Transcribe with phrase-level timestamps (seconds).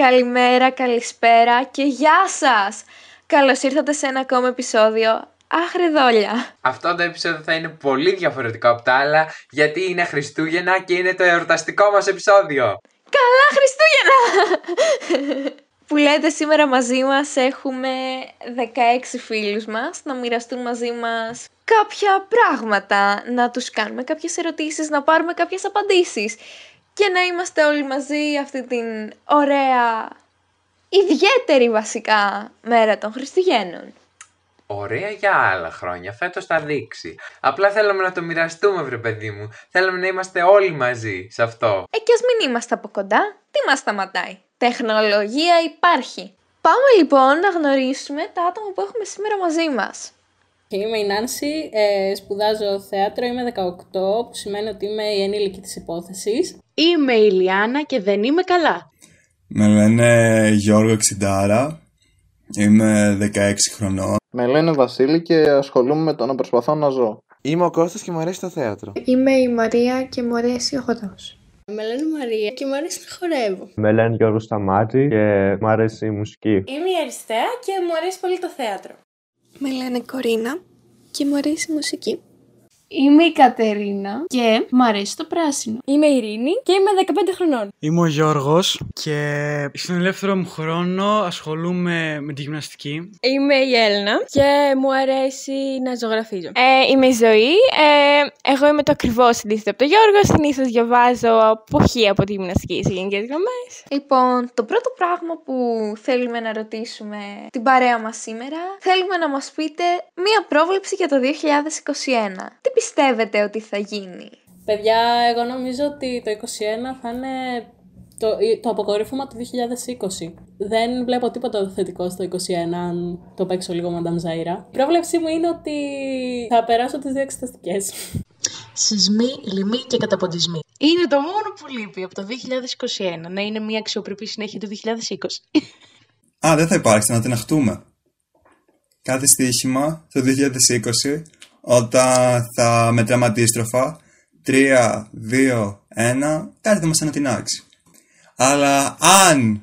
[0.00, 2.84] Καλημέρα, καλησπέρα και γεια σας!
[3.26, 6.56] Καλώς ήρθατε σε ένα ακόμα επεισόδιο Αχρεδόλια.
[6.60, 11.14] Αυτό το επεισόδιο θα είναι πολύ διαφορετικό από τα άλλα γιατί είναι Χριστούγεννα και είναι
[11.14, 12.78] το εορταστικό μας επεισόδιο.
[13.10, 15.52] Καλά Χριστούγεννα!
[15.86, 17.88] Που λέτε σήμερα μαζί μας έχουμε
[19.14, 25.02] 16 φίλους μας να μοιραστούν μαζί μας κάποια πράγματα, να τους κάνουμε κάποιες ερωτήσεις, να
[25.02, 26.36] πάρουμε κάποιες απαντήσεις
[26.94, 30.08] και να είμαστε όλοι μαζί αυτή την ωραία,
[30.88, 33.92] ιδιαίτερη βασικά μέρα των Χριστουγέννων.
[34.66, 37.14] Ωραία για άλλα χρόνια, φέτος θα δείξει.
[37.40, 39.48] Απλά θέλαμε να το μοιραστούμε, βρε παιδί μου.
[39.70, 41.84] Θέλαμε να είμαστε όλοι μαζί σε αυτό.
[41.90, 46.34] Ε, και ας μην είμαστε από κοντά, τι μας σταματάει; Τεχνολογία υπάρχει.
[46.60, 50.12] Πάμε λοιπόν να γνωρίσουμε τα άτομα που έχουμε σήμερα μαζί μας.
[50.68, 55.76] Είμαι η Νάνση, ε, σπουδάζω θέατρο, είμαι 18, που σημαίνει ότι είμαι η ενήλικη της
[55.76, 56.58] υπόθεσης.
[56.74, 58.90] Είμαι η Λιάννα και δεν είμαι καλά.
[59.46, 61.80] Με λένε Γιώργο Ξιντάρα,
[62.58, 64.16] είμαι 16 χρονών.
[64.30, 67.18] Με λένε Βασίλη και ασχολούμαι με το να προσπαθώ να ζω.
[67.42, 68.92] Είμαι ο Κώστας και μου αρέσει το θέατρο.
[69.04, 71.38] Είμαι η Μαρία και μου αρέσει ο χορός.
[71.66, 73.68] Με λένε Μαρία και μου αρέσει να χορεύω.
[73.74, 76.50] Με λένε Γιώργο Σταμάτζη και μου αρέσει η μουσική.
[76.50, 78.94] Είμαι η Αριστεία και μου αρέσει πολύ το θέατρο.
[79.58, 80.58] Με λένε Κορίνα
[81.10, 82.20] και μου αρέσει η μουσική.
[82.88, 85.78] Είμαι η Κατερίνα και μου αρέσει το πράσινο.
[85.84, 87.68] Είμαι η Ειρήνη και είμαι 15 χρονών.
[87.78, 93.10] Είμαι ο Γιώργος και στον ελεύθερο μου χρόνο ασχολούμαι με τη γυμναστική.
[93.20, 95.52] Είμαι η Έλληνα και μου αρέσει
[95.84, 96.48] να ζωγραφίζω.
[96.48, 97.52] Ε, είμαι η Ζωή.
[97.52, 100.18] Ε, εγώ είμαι το ακριβώς αντίθετο από τον Γιώργο.
[100.22, 103.70] Συνήθως διαβάζω αποχή από τη γυμναστική σε γενικές γραμμές.
[103.90, 105.54] Λοιπόν, το πρώτο πράγμα που
[106.02, 107.18] θέλουμε να ρωτήσουμε
[107.50, 112.46] την παρέα μας σήμερα, θέλουμε να μας πείτε μία πρόβλεψη για το 2021.
[112.60, 114.30] Τι πιστεύετε ότι θα γίνει;
[114.64, 114.98] Παιδιά,
[115.30, 117.66] εγώ νομίζω ότι το 2021 θα είναι
[118.18, 118.28] το,
[118.62, 119.36] το αποκορύφωμα του
[120.26, 120.32] 2020.
[120.58, 122.30] Δεν βλέπω τίποτα θετικό στο 2021
[122.72, 124.64] αν το παίξω λίγο Μανταμ Ζαΐρα.
[124.70, 125.76] Η πρόβλεψή μου είναι ότι
[126.50, 127.92] θα περάσω τις δύο εξεταστικές.
[128.72, 130.60] Σεισμοί, λοιμοί και καταποντισμοί.
[130.78, 132.26] Είναι το μόνο που λείπει από το
[133.26, 136.46] 2021 να είναι μια αξιοπρεπή συνέχεια του 2020.
[136.46, 137.84] Α, δεν θα υπάρξει, να την αχτούμε.
[139.02, 141.22] Κάθε στοίχημα το 2020
[141.64, 143.98] όταν θα μετράμε αντίστροφα
[144.46, 144.52] 3,
[145.30, 147.64] 2, 1, κάτι θα μας ανατινάξει.
[148.36, 148.96] Αλλά
[149.28, 149.62] αν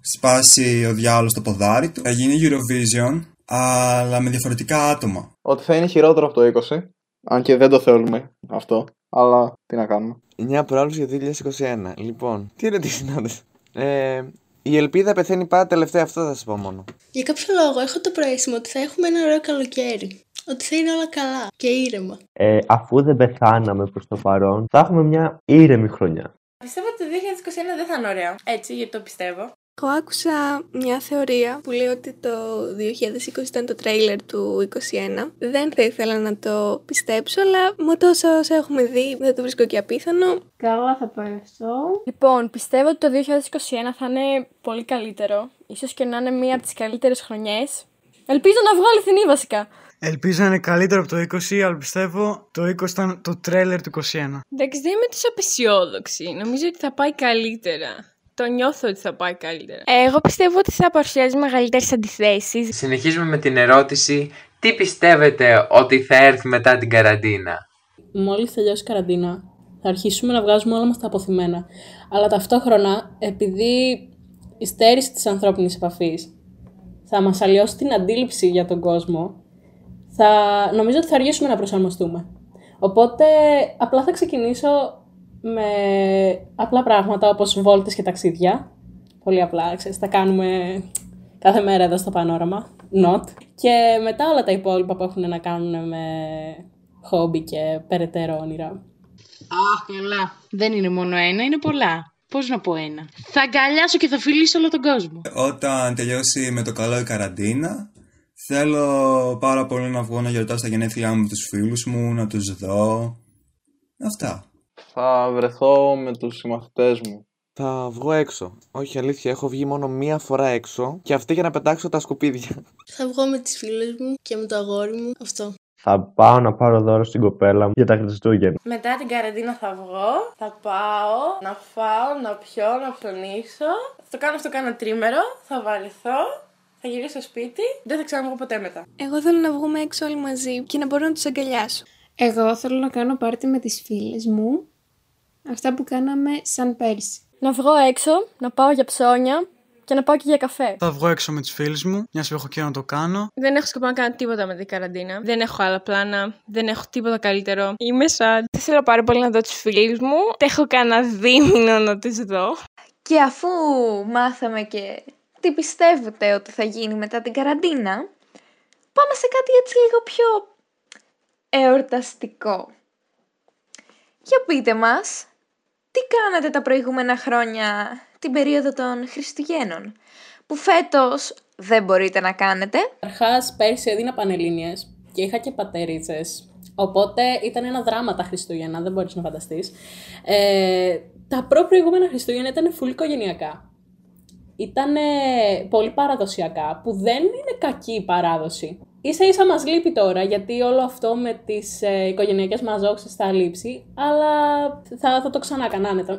[0.00, 5.32] σπάσει ο διάολος το ποδάρι του, θα γίνει Eurovision, αλλά με διαφορετικά άτομα.
[5.42, 6.82] Ότι θα είναι χειρότερο από το 20,
[7.26, 10.16] αν και δεν το θέλουμε αυτό, αλλά τι να κάνουμε.
[10.36, 11.52] Μια πρόβληση για το
[11.94, 11.94] 2021.
[11.96, 13.42] Λοιπόν, τι είναι τι συνάντες.
[13.72, 14.22] Ε,
[14.70, 16.84] η ελπίδα πεθαίνει πάντα τελευταία, αυτό θα σας πω μόνο.
[17.10, 20.92] Για κάποιο λόγο έχω το προαίσθημα ότι θα έχουμε ένα ωραίο καλοκαίρι ότι θα είναι
[20.92, 22.18] όλα καλά και ήρεμα.
[22.32, 26.34] Ε, αφού δεν πεθάναμε προς το παρόν, θα έχουμε μια ήρεμη χρονιά.
[26.64, 28.34] Πιστεύω ότι το 2021 δεν θα είναι ωραίο.
[28.44, 29.52] Έτσι, γιατί το πιστεύω.
[29.82, 32.28] Εγώ άκουσα μια θεωρία που λέει ότι το
[33.38, 35.30] 2020 ήταν το τρέιλερ του 2021.
[35.38, 39.64] Δεν θα ήθελα να το πιστέψω, αλλά με τόσο όσα έχουμε δει δεν το βρίσκω
[39.64, 40.38] και απίθανο.
[40.56, 41.12] Καλά θα
[41.42, 42.02] αυτό.
[42.06, 45.50] Λοιπόν, πιστεύω ότι το 2021 θα είναι πολύ καλύτερο.
[45.66, 47.84] Ίσως και να είναι μία από τις καλύτερες χρονιές.
[48.26, 49.68] Ελπίζω να βγω αληθινή βασικά.
[49.98, 53.90] Ελπίζω να είναι καλύτερο από το 20, αλλά πιστεύω το 20 ήταν το τρέλερ του
[53.90, 54.00] 21.
[54.52, 56.24] Εντάξει, δεν είμαι τόσο απεσιόδοξη.
[56.32, 58.17] Νομίζω ότι θα πάει καλύτερα.
[58.38, 59.82] Το νιώθω ότι θα πάει καλύτερα.
[60.06, 62.76] Εγώ πιστεύω ότι θα παρουσιάζει μεγαλύτερες αντιθέσεις.
[62.76, 67.58] Συνεχίζουμε με την ερώτηση: Τι πιστεύετε ότι θα έρθει μετά την καραντίνα;
[68.12, 69.42] Μόλις τελειώσει η καραντίνα,
[69.82, 71.66] θα αρχίσουμε να βγάζουμε όλα μας τα αποθυμένα.
[72.10, 74.08] Αλλά ταυτόχρονα, επειδή
[74.58, 76.34] η στέρηση της ανθρώπινης επαφής
[77.04, 79.44] θα μας αλλοιώσει την αντίληψη για τον κόσμο,
[80.08, 80.30] θα,
[80.74, 82.26] νομίζω ότι θα αργήσουμε να προσαρμοστούμε.
[82.78, 83.24] Οπότε
[83.78, 84.68] απλά θα ξεκινήσω
[85.40, 85.62] με
[86.54, 88.72] απλά πράγματα όπως βόλτες και ταξίδια.
[89.24, 90.82] Πολύ απλά, ξέρεις, θα κάνουμε
[91.38, 92.70] κάθε μέρα εδώ στο πανόραμα.
[93.04, 93.24] Not.
[93.54, 96.04] Και μετά όλα τα υπόλοιπα που έχουν να κάνουν με
[97.02, 98.66] χόμπι και περαιτέρω όνειρα.
[99.74, 100.32] Αχ, καλά.
[100.50, 102.12] Δεν είναι μόνο ένα, είναι πολλά.
[102.28, 103.08] Πώς να πω ένα.
[103.30, 105.20] Θα αγκαλιάσω και θα φιλήσω όλο τον κόσμο.
[105.34, 107.90] Όταν τελειώσει με το καλό η καραντίνα,
[108.46, 112.26] Θέλω πάρα πολύ να βγω να γιορτάσω τα γενέθλιά μου με τους φίλους μου, να
[112.26, 113.16] τους δω.
[114.06, 114.44] Αυτά.
[114.92, 117.26] Θα βρεθώ με τους συμμαθητές μου.
[117.52, 118.58] Θα βγω έξω.
[118.70, 122.64] Όχι αλήθεια, έχω βγει μόνο μία φορά έξω και αυτή για να πετάξω τα σκουπίδια.
[122.86, 125.12] Θα βγω με τις φίλες μου και με το αγόρι μου.
[125.20, 125.54] Αυτό.
[125.80, 128.56] Θα πάω να πάρω δώρο στην κοπέλα μου για τα Χριστούγεννα.
[128.64, 133.72] Μετά την καραντίνα θα βγω, θα πάω να φάω, να πιω, να ψωνίσω.
[133.96, 136.18] Θα το κάνω αυτό κάνα τρίμερο, θα βαρεθώ
[136.80, 138.86] θα γυρίσω στο σπίτι, δεν θα ξαναβγώ ποτέ μετά.
[138.96, 141.84] Εγώ θέλω να βγούμε έξω όλοι μαζί και να μπορώ να τους αγκαλιάσω.
[142.14, 144.68] Εγώ θέλω να κάνω πάρτι με τις φίλες μου,
[145.50, 147.20] αυτά που κάναμε σαν πέρσι.
[147.38, 149.48] Να βγω έξω, να πάω για ψώνια
[149.84, 150.76] και να πάω και για καφέ.
[150.78, 153.28] Θα βγω έξω με του φίλου μου, μια που έχω καιρό να το κάνω.
[153.34, 155.20] Δεν έχω σκοπό να κάνω τίποτα με την καραντίνα.
[155.22, 156.34] Δεν έχω άλλα πλάνα.
[156.44, 157.74] Δεν έχω τίποτα καλύτερο.
[157.78, 158.44] Είμαι σαν.
[158.52, 160.16] Θα ήθελα πάρα πολύ να δω τους φίλους μου.
[160.38, 162.56] Έχω κανένα δίμηνο να τους δω.
[163.02, 163.48] Και αφού
[164.06, 165.02] μάθαμε και
[165.40, 167.94] τι πιστεύετε ότι θα γίνει μετά την καραντίνα,
[168.92, 170.56] πάμε σε κάτι έτσι λίγο πιο
[171.48, 172.70] εορταστικό.
[174.22, 175.24] Για πείτε μας,
[175.90, 179.92] τι κάνατε τα προηγούμενα χρόνια την περίοδο των Χριστουγέννων,
[180.46, 187.22] που φέτος δεν μπορείτε να κάνετε; Αρχάς πέρσι έδινα πανελλήνιες και είχα και πατερίτσες, οπότε
[187.44, 189.72] ήταν ένα δράμα τα Χριστούγεννα, δεν μπορείς να φανταστείς.
[190.24, 190.98] Ε,
[191.28, 193.62] τα προ-προηγούμενα Χριστούγεννα ήταν φουλ οικογενειακά.
[194.56, 194.94] Ήταν
[195.68, 198.78] πολύ παραδοσιακά, που δεν είναι κακή η παράδοση.
[199.00, 203.84] Ίσα ίσα μας λείπει τώρα, γιατί όλο αυτό με τις ε, οικογενειακές μαζόξεις θα λείψει,
[203.94, 204.32] αλλά
[205.00, 206.04] θα, θα το ξανά κάνανε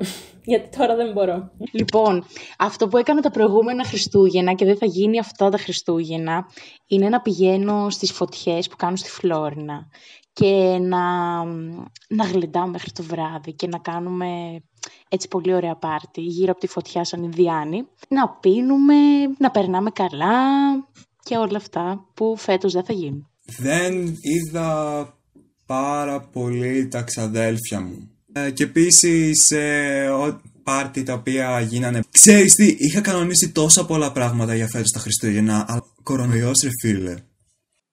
[0.51, 1.51] γιατί τώρα δεν μπορώ.
[1.71, 2.25] Λοιπόν,
[2.57, 6.45] αυτό που έκανα τα προηγούμενα Χριστούγεννα και δεν θα γίνει αυτά τα Χριστούγεννα,
[6.87, 9.87] είναι να πηγαίνω στις φωτιές που κάνουν στη Φλόρινα
[10.33, 11.43] και να,
[12.07, 14.27] να γλεντάμε μέχρι το βράδυ και να κάνουμε
[15.09, 17.87] έτσι πολύ ωραία πάρτι γύρω από τη φωτιά σαν Ινδιάνη.
[18.09, 18.95] Να πίνουμε,
[19.37, 20.37] να περνάμε καλά
[21.29, 23.29] και όλα αυτά που φέτος δεν θα γίνουν.
[23.57, 24.67] Δεν είδα
[25.65, 28.09] πάρα πολύ τα ξαδέλφια μου.
[28.33, 30.09] Ε, και επίσης ε,
[30.63, 31.99] πάρτι τα οποία γίνανε.
[32.11, 37.15] Ξέρεις τι, είχα κανονίσει τόσα πολλά πράγματα για φέτος τα Χριστούγεννα, αλλά κορονοϊός ρε φίλε.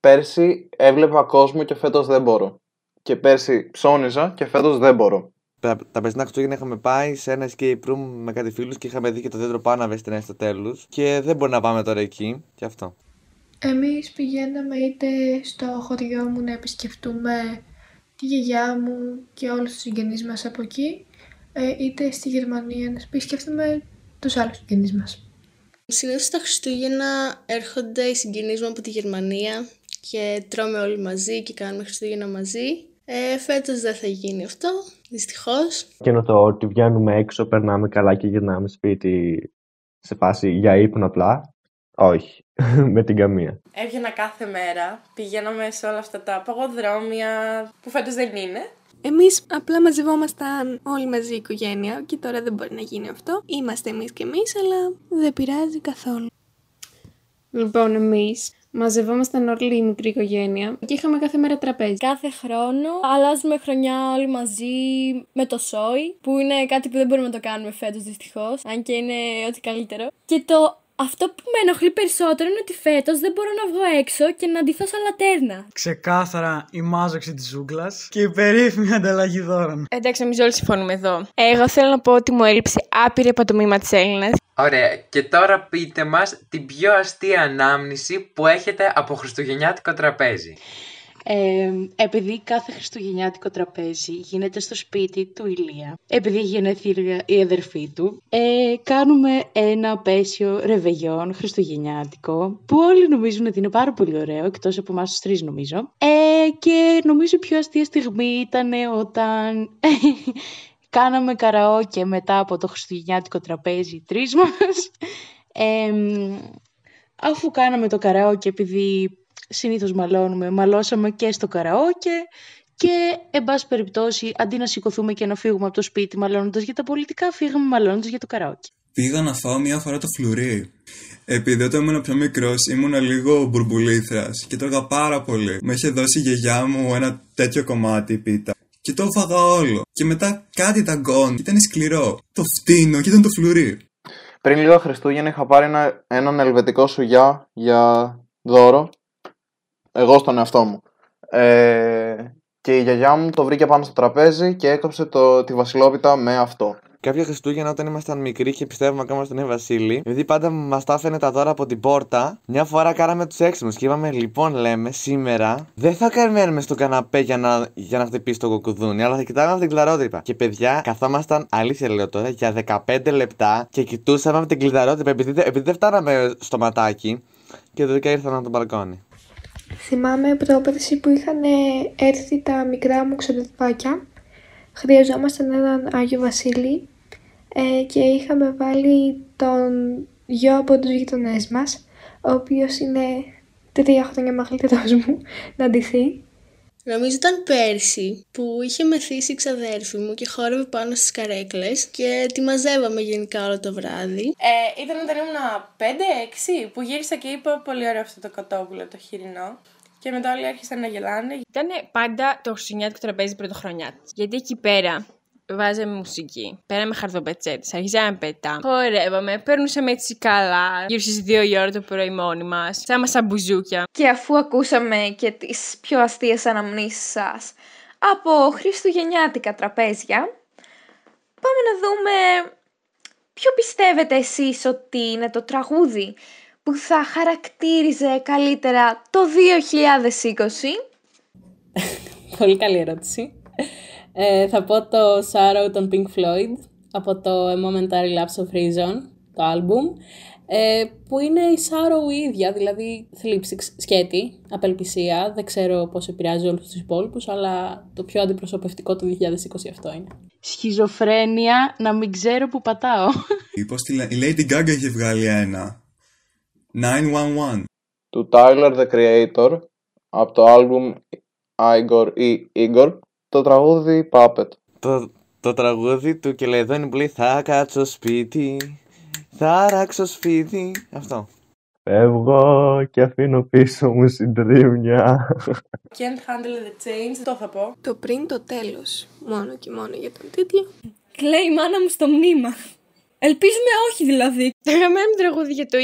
[0.00, 2.60] Πέρσι έβλεπα κόσμο και φέτος δεν μπορώ.
[3.02, 5.32] Και πέρσι ψώνιζα και φέτος δεν μπορώ.
[5.60, 9.10] Τα, τα περσινά Χριστούγεννα είχαμε πάει σε ένα escape room με κάτι φίλους και είχαμε
[9.10, 10.76] δει και το δέντρο Πάναβες στην Αριστοτέλου.
[10.88, 12.44] Και δεν μπορεί να πάμε τώρα εκεί.
[12.54, 12.94] Και αυτό.
[13.58, 15.06] Εμείς πηγαίναμε είτε
[15.42, 17.62] στο χωριό μου να επισκεφτούμε
[18.16, 21.06] τη γιαγιά μου και όλους τους συγγενείς μας από εκεί,
[21.52, 23.82] ε, είτε στη Γερμανία να επισκεφτούμε
[24.18, 25.30] τους άλλους συγγενείς μας.
[25.86, 29.66] Συνήθως τα Χριστούγεννα έρχονται οι συγγενείς μου από τη Γερμανία
[30.10, 32.84] και τρώμε όλοι μαζί και κάνουμε Χριστούγεννα μαζί.
[33.04, 34.68] Ε, φέτος δεν θα γίνει αυτό,
[35.10, 35.88] δυστυχώς.
[35.98, 39.38] Και να το ότι βγαίνουμε έξω, περνάμε καλά και γυρνάμε σπίτι
[39.98, 41.54] σε φάση για ύπνο απλά.
[41.98, 42.44] Όχι,
[42.94, 43.60] με την καμία.
[43.72, 47.28] Έβγαινα κάθε μέρα, πηγαίναμε σε όλα αυτά τα παγοδρόμια
[47.82, 48.70] που φέτος δεν είναι.
[49.00, 53.42] Εμείς απλά μαζευόμασταν όλοι μαζί η οικογένεια και τώρα δεν μπορεί να γίνει αυτό.
[53.46, 56.26] Είμαστε εμείς και εμείς, αλλά δεν πειράζει καθόλου.
[57.50, 61.96] Λοιπόν, εμείς μαζευόμασταν όλη η μικρή οικογένεια και είχαμε κάθε μέρα τραπέζι.
[61.96, 64.64] Κάθε χρόνο αλλάζουμε χρονιά όλοι μαζί
[65.32, 68.82] με το σόι, που είναι κάτι που δεν μπορούμε να το κάνουμε φέτος δυστυχώς, αν
[68.82, 69.14] και είναι
[69.48, 70.08] ό,τι καλύτερο.
[70.24, 74.32] Και το αυτό που με ενοχλεί περισσότερο είναι ότι φέτος δεν μπορώ να βγω έξω
[74.32, 75.66] και να αντιθώ σαν λατέρνα.
[75.72, 79.86] Ξεκάθαρα η μάζοξη της ζούγκλας και η περίφημη ανταλλαγή δώρων.
[79.90, 81.26] Εντάξει, νομίζω όλοι συμφωνούμε εδώ.
[81.34, 84.36] Εγώ θέλω να πω ότι μου έλειψε άπειρη παντομήμα της Έλληνας.
[84.54, 90.56] Ωραία, και τώρα πείτε μας την πιο αστεία ανάμνηση που έχετε από χριστουγεννιάτικο τραπέζι.
[91.28, 98.22] Ε, επειδή κάθε χριστουγεννιάτικο τραπέζι γίνεται στο σπίτι του Ηλία, επειδή γενέθλια η αδερφή του,
[98.28, 104.78] ε, κάνουμε ένα απέσιο ρεβεγιόν χριστουγεννιάτικο, που όλοι νομίζουν ότι είναι πάρα πολύ ωραίο, εκτός
[104.78, 105.92] από εμάς τους τρεις νομίζω.
[105.98, 109.70] Ε, και νομίζω η πιο αστεία στιγμή ήταν όταν
[110.96, 114.90] κάναμε καραόκε μετά από το χριστουγεννιάτικο τραπέζι τρεις μας.
[115.52, 115.92] Ε,
[117.22, 122.10] αφού κάναμε το καραόκε επειδή συνήθως μαλώνουμε, μαλώσαμε και στο καραόκε
[122.76, 126.74] και, εν πάση περιπτώσει, αντί να σηκωθούμε και να φύγουμε από το σπίτι μαλώνοντας για
[126.74, 128.68] τα πολιτικά, φύγαμε μαλώνοντας για το καραόκε.
[128.92, 130.70] Πήγα να φάω μία φορά το φλουρί.
[131.24, 135.58] Επειδή όταν ήμουν πιο μικρός ήμουν λίγο μπουρμπουλήθρας και τρώγα πάρα πολύ.
[135.62, 138.54] Μου είχε δώσει η γιαγιά μου ένα τέτοιο κομμάτι πίτα.
[138.80, 139.82] Και το έφαγα όλο.
[139.92, 141.36] Και μετά κάτι ταγκών.
[141.38, 142.18] Ήταν σκληρό.
[142.32, 143.78] Το φτύνω και ήταν το φλουρί.
[144.40, 148.10] Πριν λίγα Χριστούγεννα είχα πάρει ένα, έναν ελβετικό σουγιά για
[148.42, 148.90] δώρο
[149.96, 150.80] εγώ στον εαυτό μου.
[151.30, 152.14] Ε,
[152.60, 156.36] και η γιαγιά μου το βρήκε πάνω στο τραπέζι και έκοψε το, τη βασιλόπιτα με
[156.36, 156.76] αυτό.
[157.00, 160.94] Κάποια Χριστούγεννα όταν ήμασταν μικροί και πιστεύουμε ακόμα στον Νέο Βασίλη, επειδή πάντα μας τα
[160.94, 164.90] έφερε τα δώρα από την πόρτα, μια φορά κάναμε τους έξυπνου και είπαμε: Λοιπόν, λέμε
[164.90, 169.22] σήμερα δεν θα καρμένουμε στο καναπέ για να, για να χτυπήσει το κοκκουδούνι, αλλά θα
[169.22, 170.20] κοιτάγαμε την κλαρότρυπα.
[170.20, 172.54] Και παιδιά, καθόμασταν, αλήθεια λέω τώρα, για
[172.86, 177.22] 15 λεπτά και κοιτούσαμε από την κλειδαρότρυπα επειδή, επειδή δεν φτάναμε στο ματάκι
[177.74, 179.02] και τελικά ήρθαν από τον μπαλκόνι.
[179.74, 181.40] Θυμάμαι πρόπερση που είχαν
[181.96, 184.06] έρθει τα μικρά μου ξαδερφάκια.
[184.72, 186.88] Χρειαζόμασταν έναν Άγιο Βασίλη
[187.54, 189.72] ε, και είχαμε βάλει τον
[190.26, 191.88] γιο από τους γειτονές μας,
[192.20, 193.24] ο οποίος είναι
[193.72, 195.18] τρία χρόνια μεγαλύτερος μου,
[195.56, 196.24] να ντυθεί.
[196.92, 202.26] Νομίζω ήταν πέρσι που είχε μεθύσει η ξαδέρφη μου και χόρευε πάνω στις καρέκλες και
[202.34, 204.34] τη μαζεύαμε γενικά όλο το βράδυ.
[204.38, 205.36] Ε, ήταν όταν ήμουν
[206.66, 209.58] 5-6 που γύρισα και είπα πολύ ωραίο αυτό το κοτόπουλο το χοιρινό.
[209.98, 211.40] Και μετά όλοι άρχισαν να γελάνε.
[211.48, 214.12] Ήταν πάντα το χριστουγεννιάτικο τραπέζι πρωτοχρονιά της.
[214.14, 215.06] Γιατί εκεί πέρα
[215.52, 216.58] βάζαμε μουσική.
[216.66, 218.58] Πέραμε χαρδοπετσέτε, αρχίζαμε πετά.
[218.62, 220.84] Χορεύαμε, παίρνουσαμε έτσι καλά.
[220.88, 222.82] Γύρω στι 2 η ώρα το πρωί μόνοι μας.
[222.86, 223.84] Σαν σαν μπουζούκια.
[223.90, 227.52] Και αφού ακούσαμε και τις πιο αστείες αναμνήσεις σας
[227.98, 230.18] από χριστουγεννιάτικα τραπέζια,
[231.40, 232.50] πάμε να δούμε
[233.32, 236.14] ποιο πιστεύετε εσείς ότι είναι το τραγούδι
[236.62, 239.20] που θα χαρακτήριζε καλύτερα το
[240.36, 240.38] 2020.
[242.38, 243.32] Πολύ καλή ερώτηση.
[244.18, 248.94] Ε, θα πω το Sorrow των Pink Floyd από το A Momentary Lapse of Reason,
[249.34, 250.00] το album,
[250.46, 256.46] ε, που είναι η Sorrow η ίδια, δηλαδή θλίψη σκέτη, απελπισία, δεν ξέρω πώς επηρεάζει
[256.48, 260.06] όλους τους υπόλοιπους, αλλά το πιο αντιπροσωπευτικό του 2020 αυτό είναι.
[260.40, 263.08] Σχιζοφρένεια, να μην ξέρω που πατάω.
[263.68, 265.82] Πώς τη λέ- η Lady Gaga έχει βγάλει ένα.
[266.72, 267.64] 911.
[268.10, 269.58] Του Tyler the Creator
[270.08, 270.94] από το album
[271.54, 274.48] Igor ή Igor το τραγούδι Puppet.
[274.78, 278.78] Το, το τραγούδι του Κελεδόνι που λέει Θα κάτσω σπίτι,
[279.30, 280.70] θα ράξω σπίτι.
[280.92, 281.28] Αυτό.
[281.82, 285.36] Φεύγω και αφήνω πίσω μου συντρίμμια.
[285.98, 287.74] Can't handle the change, το θα πω.
[287.80, 289.06] Το πριν το τέλος.
[289.26, 290.66] Μόνο και μόνο για τον τίτλο.
[291.16, 292.48] Κλαίει η μάνα μου στο μνήμα.
[293.18, 294.50] Ελπίζουμε όχι δηλαδή.
[294.62, 295.78] Το αγαπημένο μου τραγούδι για το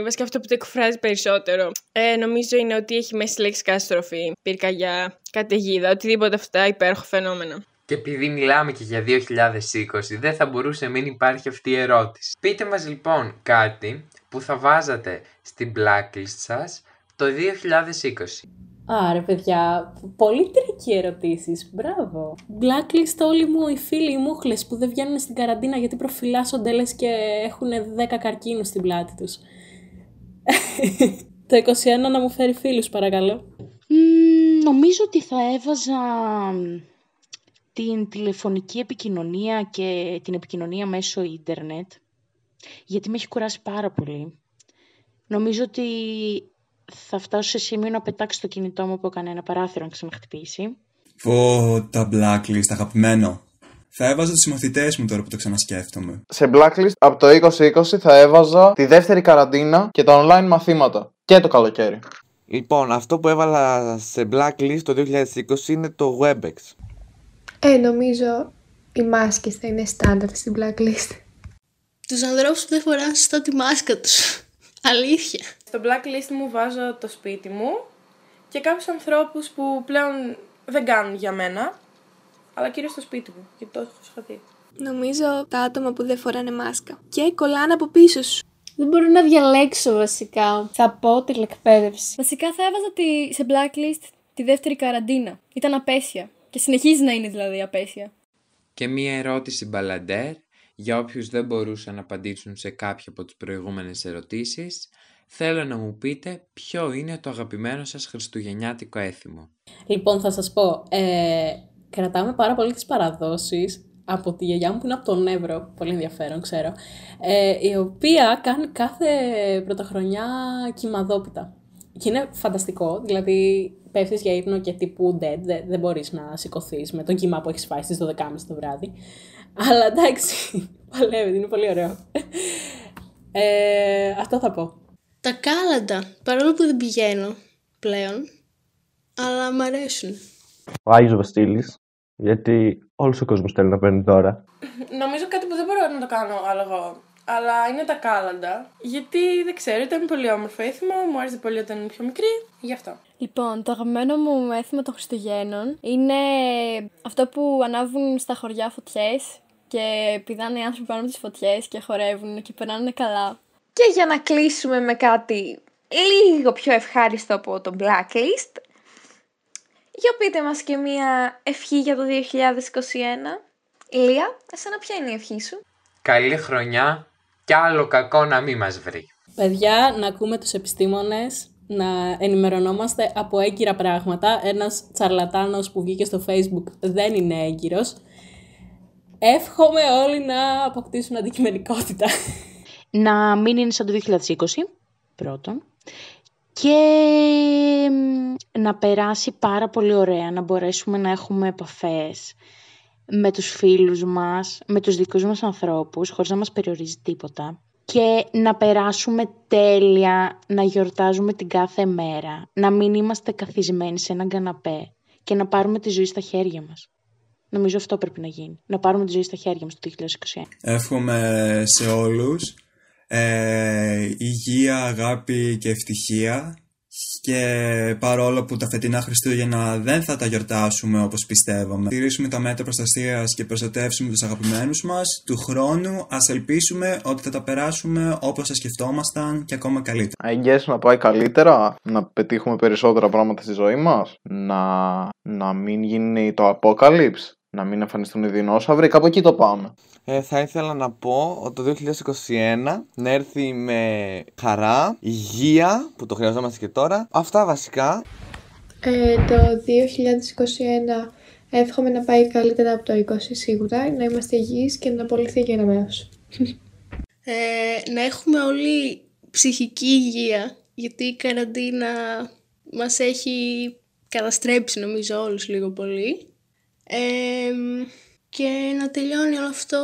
[0.00, 3.62] 2020, βασικά αυτό που το εκφράζει περισσότερο, ε, νομίζω είναι ότι έχει μέσα στη λέξη
[3.62, 7.62] καταστροφή, πυρκαγιά, καταιγίδα, οτιδήποτε αυτά υπέροχο φαινόμενο.
[7.84, 12.32] Και επειδή μιλάμε και για 2020, δεν θα μπορούσε να μην υπάρχει αυτή η ερώτηση.
[12.40, 16.82] Πείτε μας λοιπόν κάτι που θα βάζατε στην blacklist σας
[17.16, 18.48] το 2020.
[18.86, 22.34] Άρε παιδιά, πολύ tricky ερωτήσεις, μπράβο.
[22.60, 26.94] Blacklist όλοι μου οι φίλοι οι μούχλες που δεν βγαίνουν στην καραντίνα γιατί προφυλάσσονται λες
[26.94, 27.06] και
[27.44, 29.38] έχουν 10 καρκίνους στην πλάτη τους.
[31.48, 33.34] το 21 να μου φέρει φίλους παρακαλώ.
[33.88, 35.98] Μ, νομίζω ότι θα έβαζα
[36.52, 36.76] μ,
[37.72, 41.92] την τηλεφωνική επικοινωνία και την επικοινωνία μέσω ίντερνετ,
[42.86, 44.38] γιατί με έχει κουράσει πάρα πολύ.
[45.26, 45.82] Νομίζω ότι
[46.92, 50.76] θα φτάσω σε σημείο να πετάξω το κινητό μου από κανένα παράθυρο να ξαναχτυπήσει.
[51.22, 53.40] Πω, τα blacklist, αγαπημένο.
[53.88, 56.22] Θα έβαζα τους συμμαθητές μου τώρα που το ξανασκέφτομαι.
[56.28, 61.12] Σε blacklist από το 2020 θα έβαζα τη δεύτερη καραντίνα και τα online μαθήματα.
[61.24, 61.98] Και το καλοκαίρι.
[62.46, 66.52] Λοιπόν, αυτό που έβαλα σε blacklist το 2020 είναι το WebEx.
[67.58, 68.52] Ε, νομίζω
[68.92, 71.16] οι μάσκες θα είναι στάνταρ στην blacklist.
[72.08, 74.40] Τους ανθρώπους που δεν φοράνε σωστά τη μάσκα τους.
[74.82, 75.44] Αλήθεια.
[75.72, 77.70] Στο blacklist μου βάζω το σπίτι μου
[78.48, 81.78] και κάποιους ανθρώπους που πλέον δεν κάνουν για μένα,
[82.54, 84.40] αλλά κυρίως το σπίτι μου, γιατί το έχω σχαθεί.
[84.76, 87.00] Νομίζω τα άτομα που δεν φοράνε μάσκα.
[87.08, 88.42] Και κολλάνε από πίσω σου.
[88.76, 90.70] Δεν μπορώ να διαλέξω βασικά.
[90.72, 92.14] Θα πω τηλεκπαίδευση.
[92.16, 95.40] Βασικά θα έβαζα τη, σε blacklist τη δεύτερη καραντίνα.
[95.54, 96.30] Ήταν απέσια.
[96.50, 98.12] Και συνεχίζει να είναι δηλαδή απέσια.
[98.74, 100.34] Και μία ερώτηση μπαλαντέρ
[100.74, 104.88] για όποιους δεν μπορούσαν να απαντήσουν σε κάποια από τις προηγούμενες ερωτήσεις.
[105.34, 109.48] Θέλω να μου πείτε ποιο είναι το αγαπημένο σας χριστουγεννιάτικο έθιμο.
[109.86, 111.52] Λοιπόν, θα σας πω, ε,
[111.90, 115.92] κρατάμε πάρα πολύ τις παραδόσεις από τη γιαγιά μου που είναι από τον Εύρο, πολύ
[115.92, 116.72] ενδιαφέρον ξέρω,
[117.20, 119.06] ε, η οποία κάνει κάθε
[119.64, 120.26] πρωτοχρονιά
[120.74, 121.56] κυμαδόπιτα.
[121.98, 126.92] Και είναι φανταστικό, δηλαδή πέφτεις για ύπνο και τύπου dead, δεν, δεν μπορείς να σηκωθείς
[126.92, 128.14] με τον κύμα που έχεις φάει στις 12.30
[128.48, 128.92] το βράδυ.
[129.54, 130.34] Αλλά εντάξει,
[130.98, 131.96] παλεύει, είναι πολύ ωραίο.
[133.32, 134.81] Ε, αυτό θα πω.
[135.22, 137.34] Τα κάλαντα, παρόλο που δεν πηγαίνω
[137.78, 138.28] πλέον,
[139.18, 140.10] αλλά μ' αρέσουν.
[140.82, 141.78] Ο Άγιος Βασίλης,
[142.16, 144.44] γιατί όλος ο κόσμος θέλει να παίρνει δώρα.
[144.98, 147.02] Νομίζω κάτι που δεν μπορώ να το κάνω άλλο εγώ.
[147.24, 148.70] Αλλά είναι τα κάλαντα.
[148.80, 152.72] Γιατί δεν ξέρω, ήταν πολύ όμορφο έθιμο, μου άρεσε πολύ όταν ήμουν πιο μικρή, γι'
[152.72, 152.96] αυτό.
[153.18, 156.14] Λοιπόν, το αγαπημένο μου έθιμο των Χριστουγέννων είναι
[157.02, 159.38] αυτό που ανάβουν στα χωριά φωτιές
[159.68, 159.84] και
[160.24, 163.38] πηδάνε οι άνθρωποι πάνω από τις φωτιές και χορεύουν και περνάνε καλά.
[163.72, 165.62] Και για να κλείσουμε με κάτι
[166.36, 168.60] λίγο πιο ευχάριστο από το blacklist,
[169.94, 172.06] για πείτε μας και μία ευχή για το 2021.
[173.88, 175.64] Ηλία, εσένα ποια είναι η ευχή σου;
[176.02, 177.06] Καλή χρονιά
[177.44, 179.06] και άλλο κακό να μην μας βρει.
[179.34, 184.40] Παιδιά, να ακούμε τους επιστήμονες, να ενημερωνόμαστε από έγκυρα πράγματα.
[184.44, 187.96] Ένας τσαρλατάνος που βγήκε στο facebook δεν είναι έγκυρος.
[189.18, 192.06] Εύχομαι όλοι να αποκτήσουν αντικειμενικότητα.
[192.94, 194.34] Να μην είναι σαν το 2020,
[195.14, 195.62] πρώτον.
[196.52, 196.76] και
[197.90, 202.34] μ, να περάσει πάρα πολύ ωραία, να μπορέσουμε να έχουμε επαφές
[203.06, 208.24] με τους φίλους μας, με τους δικούς μας ανθρώπους, χωρίς να μας περιορίζει τίποτα και
[208.32, 214.92] να περάσουμε τέλεια, να γιορτάζουμε την κάθε μέρα, να μην είμαστε καθισμένοι σε έναν καναπέ
[215.24, 216.86] και να πάρουμε τη ζωή στα χέρια μας.
[217.48, 218.60] Νομίζω αυτό πρέπει να γίνει.
[218.66, 219.90] Να πάρουμε τη ζωή στα χέρια μας το
[220.34, 220.42] 2021.
[220.60, 222.54] Εύχομαι σε όλους
[223.14, 226.56] ε, υγεία, αγάπη και ευτυχία.
[227.20, 232.64] Και παρόλο που τα φετινά Χριστούγεννα δεν θα τα γιορτάσουμε όπως πιστεύαμε τηρήσουμε τα μέτρα
[232.64, 238.48] προστασίας και προστατεύσουμε τους αγαπημένους μας του χρόνου ας ελπίσουμε ότι θα τα περάσουμε όπως
[238.48, 240.32] τα σκεφτόμασταν και ακόμα καλύτερα.
[240.32, 244.62] I guess να πάει καλύτερα, να πετύχουμε περισσότερα πράγματα στη ζωή μας, να,
[245.22, 249.74] να μην γίνει το απόκαλυψη, να μην εμφανιστούν οι δεινόσαυροι, κάπου εκεί το πάμε.
[250.04, 251.74] Ε, θα ήθελα να πω ότι το
[252.26, 257.08] 2021 να έρθει με χαρά, υγεία, που το χρειαζόμαστε και τώρα.
[257.10, 258.04] Αυτά βασικά.
[258.80, 259.34] Ε, το
[261.06, 261.12] 2021
[261.50, 265.42] εύχομαι να πάει καλύτερα από το 20 σίγουρα, να είμαστε υγιείς και να απολυθεί η
[265.42, 266.08] γενεμαίος.
[267.24, 271.86] Ε, να έχουμε όλοι ψυχική υγεία, γιατί η καραντίνα
[272.72, 273.76] μας έχει
[274.08, 276.31] καταστρέψει νομίζω όλους λίγο πολύ.
[276.94, 277.52] Ε,
[278.28, 279.78] και να τελειώνει όλο αυτό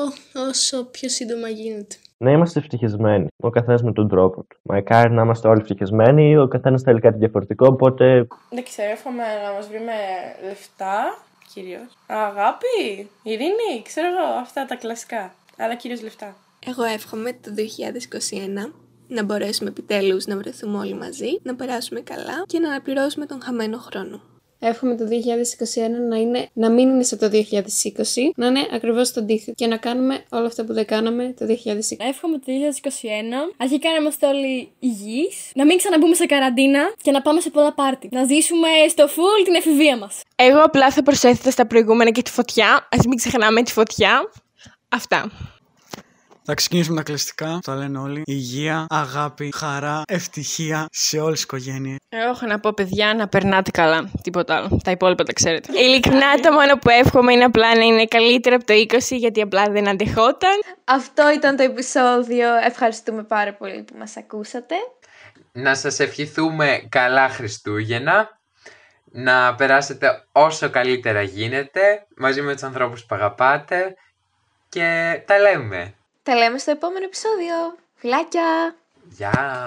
[0.49, 1.97] όσο πιο σύντομα γίνεται.
[2.19, 4.57] Να είμαστε ευτυχισμένοι, ο καθένας με τον τρόπο του.
[4.62, 9.53] Μακάρι να είμαστε όλοι ευτυχισμένοι, ο καθένας θέλει κάτι διαφορετικό, οπότε Δεν ξέρω, εύχομαι να
[9.53, 9.99] μας βρει με
[10.49, 11.19] λεφτά,
[11.55, 11.99] κυρίως.
[12.07, 15.35] Αγάπη, ειρήνη, ξέρω εγώ, αυτά τα κλασικά.
[15.59, 16.37] Αλλά κυρίως λεφτά.
[16.67, 17.50] Εγώ εύχομαι το
[18.69, 18.73] 2021
[19.09, 23.79] να μπορέσουμε επιτέλους να βρεθούμε όλοι μαζί, να περάσουμε καλά και να αναπληρώσουμε τον χαμένο
[23.79, 24.21] χρόνο.
[24.61, 25.09] Εύχομαι το 2021
[26.09, 27.33] να, είναι, να μην είναι σαν το 2020,
[28.37, 31.53] να είναι ακριβώς το αντίθετο και να κάνουμε όλα αυτά που δεν κάναμε το 2020.
[31.99, 32.45] Εύχομαι το
[32.83, 37.50] 2021 αρχικά να είμαστε όλοι υγιείς, να μην ξαναμπούμε σε καραντίνα και να πάμε σε
[37.50, 38.09] πολλά πάρτι.
[38.12, 40.23] Να ζήσουμε στο full την εφηβεία μας.
[40.37, 42.75] Εγώ απλά θα προσέθετα στα προηγούμενα και τη φωτιά.
[42.75, 44.31] Α μην ξεχνάμε τη φωτιά.
[44.88, 45.31] Αυτά.
[46.50, 48.23] Θα ξεκινήσουμε τα κλασικά, τα λένε όλοι.
[48.26, 51.97] Υγεία, αγάπη, χαρά, ευτυχία σε όλες τις οικογένειες.
[52.09, 54.11] Εγώ έχω να πω, παιδιά, να περνάτε καλά.
[54.23, 54.80] Τίποτα άλλο.
[54.84, 55.80] Τα υπόλοιπα τα ξέρετε.
[55.80, 59.71] Ειλικρινά, το μόνο που εύχομαι είναι απλά να είναι καλύτερα από το 20, γιατί απλά
[59.71, 60.61] δεν αντεχόταν.
[60.84, 62.49] Αυτό ήταν το επεισόδιο.
[62.67, 64.75] Ευχαριστούμε πάρα πολύ που μας ακούσατε.
[65.52, 68.28] Να σας ευχηθούμε καλά Χριστούγεννα,
[69.04, 73.95] να περάσετε όσο καλύτερα γίνεται μαζί με τους ανθρώπους που αγαπάτε
[74.69, 75.93] και τα λέμε.
[76.28, 77.76] Τα λέμε στο επόμενο επεισόδιο.
[77.95, 78.75] Φιλάκια!
[79.08, 79.67] Γεια!